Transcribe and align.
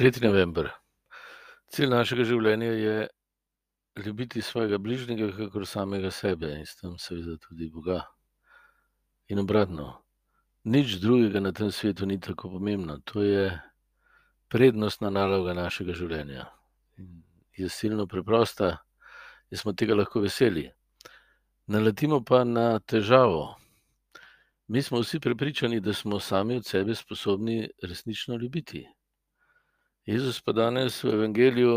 3. 0.00 0.22
november. 0.24 0.70
Cilj 1.68 1.90
našega 1.92 2.24
življenja 2.24 2.68
je 2.72 2.92
ljubiti 4.00 4.40
svojega 4.40 4.78
bližnjega, 4.80 5.26
kakor 5.36 5.66
samega 5.68 6.08
sebe 6.08 6.54
in 6.56 6.62
s 6.64 6.78
tem 6.78 6.94
seveda 6.96 7.34
tudi 7.42 7.66
Boga. 7.68 7.98
In 9.28 9.42
obratno, 9.42 9.90
nič 10.64 10.94
drugega 11.02 11.42
na 11.44 11.52
tem 11.52 11.68
svetu 11.68 12.08
ni 12.08 12.16
tako 12.16 12.48
pomembno. 12.54 12.96
To 13.12 13.20
je 13.20 13.50
prednostna 14.48 15.10
naloga 15.12 15.52
našega 15.58 15.92
življenja. 15.98 16.46
In 16.96 17.10
je 17.58 17.68
silno 17.68 18.06
preprosta 18.08 18.70
in 19.52 19.60
smo 19.60 19.74
tega 19.76 19.98
lahko 19.98 20.22
veseli. 20.24 20.64
Naletimo 21.68 22.22
pa 22.24 22.40
na 22.48 22.80
težavo. 22.80 23.50
Mi 24.72 24.80
smo 24.80 25.02
vsi 25.04 25.20
prepričani, 25.20 25.82
da 25.84 25.92
smo 25.92 26.22
sami 26.24 26.56
od 26.56 26.64
sebe 26.64 26.96
sposobni 26.96 27.68
resnično 27.84 28.40
ljubiti. 28.40 28.86
Jezus 30.10 30.40
pa 30.42 30.52
danes 30.52 31.04
v 31.04 31.12
Evangeliju 31.14 31.74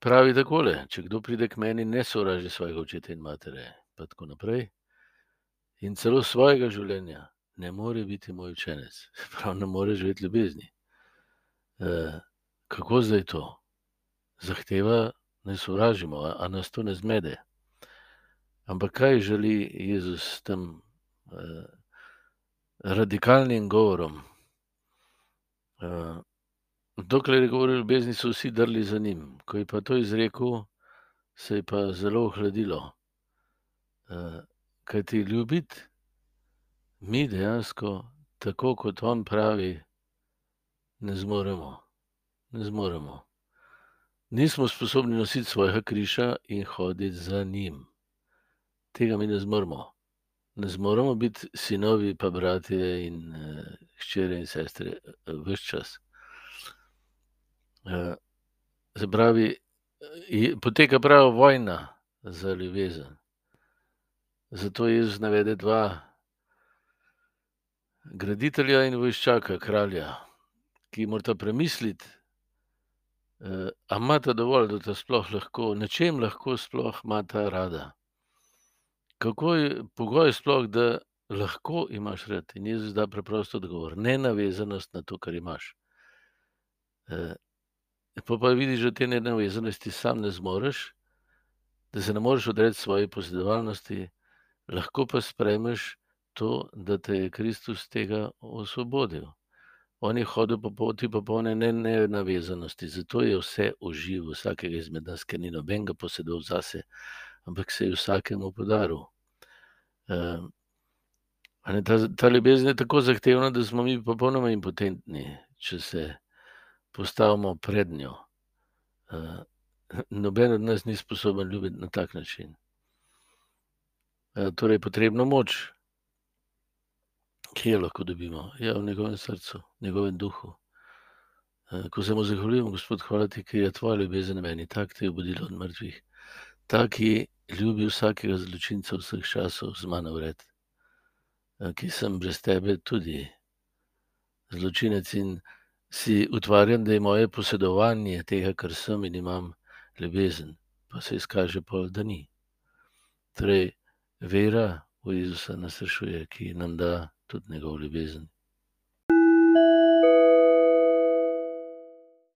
pravi 0.00 0.32
takole: 0.34 0.86
če 0.88 1.02
kdo 1.04 1.18
pride 1.20 1.44
k 1.52 1.58
meni, 1.60 1.84
ne 1.84 2.00
sovraži 2.04 2.48
svojega 2.48 2.80
očeta 2.80 3.10
in 3.12 3.20
matere, 3.20 3.64
pa 3.92 4.06
tako 4.08 4.30
naprej. 4.30 4.62
In 5.84 5.92
celo 6.00 6.22
svojega 6.24 6.70
življenja 6.72 7.26
ne 7.60 7.72
more 7.72 8.04
biti 8.08 8.32
moj 8.32 8.54
učenec, 8.56 8.96
prav 9.34 9.58
ne 9.58 9.68
more 9.68 9.92
živeti 9.92 10.24
ljubezni. 10.24 10.70
E, 11.84 11.90
kako 12.72 13.00
zdaj 13.04 13.24
to? 13.28 13.42
Zahteva, 14.40 15.10
da 15.44 15.56
sovražimo, 15.56 16.22
a, 16.24 16.30
a 16.46 16.48
nas 16.48 16.70
to 16.72 16.82
ne 16.82 16.94
zmede. 16.96 17.34
Ampak 18.64 18.94
kaj 19.02 19.20
želi 19.20 19.68
Jezus 19.90 20.24
s 20.38 20.40
tem 20.48 20.64
eh, 21.28 21.68
radikalnim 22.80 23.68
govorom? 23.68 24.16
Eh, 25.82 26.16
dokler 26.96 27.42
je 27.42 27.48
govoril 27.48 27.74
o 27.74 27.78
ljubezni, 27.78 28.14
so 28.14 28.28
vsi 28.28 28.50
drli 28.50 28.84
za 28.84 28.98
njim. 28.98 29.38
Ko 29.44 29.58
je 29.58 29.66
pa 29.66 29.80
to 29.80 29.96
izrekel, 29.96 30.64
se 31.34 31.56
je 31.56 31.62
pa 31.62 31.92
zelo 31.92 32.26
ohladilo. 32.26 32.92
Eh, 34.10 34.40
kaj 34.84 35.02
ti 35.02 35.18
ljubiti, 35.18 35.76
mi 37.00 37.28
dejansko, 37.28 38.10
tako 38.38 38.76
kot 38.76 39.02
on 39.02 39.24
pravi, 39.24 39.82
ne 40.98 41.16
zmoremo. 41.16 41.80
Ne 42.50 42.64
zmoremo. 42.64 43.26
Nismo 44.30 44.68
sposobni 44.68 45.16
nositi 45.16 45.44
svojega 45.44 45.82
križa 45.82 46.36
in 46.48 46.64
hoditi 46.64 47.16
za 47.16 47.44
njim. 47.44 47.86
Tega 48.92 49.16
mi 49.16 49.26
ne 49.26 49.38
zmoremo. 49.38 49.92
Ne 50.54 50.68
zmoremo 50.68 51.14
biti 51.14 51.48
sinovi, 51.54 52.14
pa 52.14 52.30
bratje 52.30 53.06
in 53.06 53.34
uh, 53.34 53.64
hčere 54.00 54.38
in 54.38 54.46
sestre 54.46 54.98
uh, 55.26 55.46
vse 55.46 55.64
čas. 55.64 55.98
Uh, 57.86 58.14
se 58.98 59.06
pravi, 59.06 59.56
poteka 60.62 61.00
prava 61.00 61.28
vojna 61.30 61.88
za 62.22 62.54
ljubezen. 62.54 63.16
Zato 64.50 64.88
Jezus 64.88 65.20
navede 65.20 65.54
dva 65.54 66.00
graditelja 68.04 68.84
in 68.86 68.98
vojščaka, 68.98 69.58
kralja, 69.62 70.16
ki 70.90 71.06
morata 71.06 71.34
premisliti, 71.34 72.10
uh, 73.38 73.68
ali 73.86 74.04
imata 74.04 74.34
dovolj, 74.34 74.68
da 74.74 74.82
ta 74.82 74.94
sploh 74.94 75.30
lahko, 75.32 75.74
na 75.78 75.86
čem 75.86 76.18
lahko 76.18 76.56
sploh 76.58 77.00
imata 77.04 77.48
rada. 77.48 77.92
Kako 79.22 79.54
je 79.54 79.82
pogoj 79.94 80.32
sploh, 80.32 80.66
da 80.66 80.98
lahko 81.30 81.86
imaš 81.90 82.26
rad? 82.26 82.50
In 82.54 82.66
Jezus 82.66 82.94
da 82.94 83.06
preprosto 83.06 83.62
odgovor: 83.62 83.96
ne 83.96 84.18
navezanost 84.18 84.94
na 84.94 85.02
to, 85.02 85.18
kar 85.18 85.34
imaš. 85.34 85.76
Pa 88.24 88.38
pa 88.40 88.48
vidiš, 88.48 88.80
da 88.80 88.90
te 88.90 89.06
nenavezanosti 89.06 89.90
sam 89.90 90.20
ne 90.20 90.30
zmoreš, 90.30 90.94
da 91.92 92.02
se 92.02 92.14
ne 92.14 92.20
moreš 92.20 92.48
odreči 92.48 92.80
svoje 92.80 93.08
posedovalnosti, 93.08 94.08
lahko 94.68 95.06
pa 95.06 95.20
sprejmeš 95.20 95.96
to, 96.32 96.68
da 96.72 96.98
te 96.98 97.16
je 97.16 97.30
Kristus 97.30 97.88
tega 97.88 98.30
osvobodil. 98.40 99.26
On 100.00 100.18
je 100.18 100.24
hodil 100.24 100.60
po 100.60 100.70
poti 100.70 101.08
popolne 101.08 101.54
nenavezanosti, 101.54 102.88
zato 102.88 103.22
je 103.22 103.38
vse 103.38 103.72
uživo 103.80 104.32
vsakega 104.32 104.76
izmed 104.76 105.06
nas, 105.06 105.24
ker 105.24 105.40
ni 105.40 105.50
nobenega 105.50 105.94
posedov 105.94 106.40
zase, 106.44 106.82
ampak 107.44 107.70
se 107.70 107.86
je 107.86 107.94
vsakemu 107.96 108.52
podaril. 108.52 109.06
Uh, 110.08 110.48
ta, 111.84 111.96
ta 112.16 112.28
ljubezen 112.28 112.68
je 112.68 112.76
tako 112.76 113.00
zahtevna, 113.00 113.50
da 113.50 113.64
smo 113.64 113.82
mi 113.82 114.02
popolnoma 114.04 114.50
impotentni, 114.50 115.36
če 115.56 115.80
se 115.80 116.14
postavimo 116.96 117.54
pred 117.56 117.92
njo. 117.92 118.14
Uh, 119.10 119.42
noben 120.10 120.52
od 120.52 120.60
nas 120.60 120.84
ni 120.84 120.96
sposoben 120.96 121.48
ljubiti 121.48 121.76
na 121.76 121.88
tak 121.88 122.14
način. 122.14 122.54
Uh, 124.34 124.54
torej, 124.54 124.80
potrebno 124.80 125.24
moč, 125.24 125.56
ki 127.54 127.70
jo 127.70 127.80
lahko 127.80 128.04
dobimo, 128.04 128.50
je 128.58 128.66
ja, 128.66 128.78
v 128.78 128.84
njegovem 128.84 129.16
srcu, 129.16 129.60
njegovem 129.80 130.18
duhu. 130.18 130.54
Uh, 131.70 131.88
ko 131.90 132.02
se 132.02 132.14
mu 132.14 132.24
zahvaljujem, 132.24 132.70
Gospod, 132.70 133.02
hvala 133.02 133.28
ti, 133.28 133.44
ker 133.44 133.60
je 133.60 133.72
tvoja 133.72 134.00
ljubezen 134.00 134.40
meni, 134.40 134.66
tako 134.66 134.94
te 134.94 135.04
je 135.04 135.10
obudila 135.10 135.46
od 135.46 135.52
mrtvih, 135.52 136.02
tako 136.66 137.02
je 137.02 137.26
ljubi 137.60 137.86
vsakega 137.86 138.38
zločinca 138.38 138.96
vseh 138.96 139.24
časov 139.24 139.74
z 139.76 139.86
mano 139.86 140.14
vred, 140.14 140.42
ki 141.76 141.90
sem 141.90 142.18
brez 142.18 142.40
tebe 142.42 142.76
tudi 142.78 143.20
zločinec 144.50 145.14
in 145.14 145.36
si 145.90 146.28
utvarjam, 146.32 146.84
da 146.84 146.92
je 146.92 147.00
moje 147.00 147.28
posedovanje 147.28 148.22
tega, 148.22 148.52
kar 148.54 148.74
sem 148.74 149.04
in 149.04 149.14
imam 149.14 149.52
ljubezen, 150.00 150.56
pa 150.88 151.00
se 151.00 151.16
izkaže 151.16 151.62
pol, 151.62 151.88
da 151.90 152.02
ni. 152.02 152.26
Torej, 153.36 153.70
vera 154.20 154.82
v 155.04 155.20
Jezusa 155.20 155.56
nas 155.56 155.80
rešuje, 155.82 156.26
ki 156.26 156.54
nam 156.54 156.76
da 156.76 157.08
tudi 157.26 157.52
njegov 157.52 157.80
ljubezen 157.80 158.28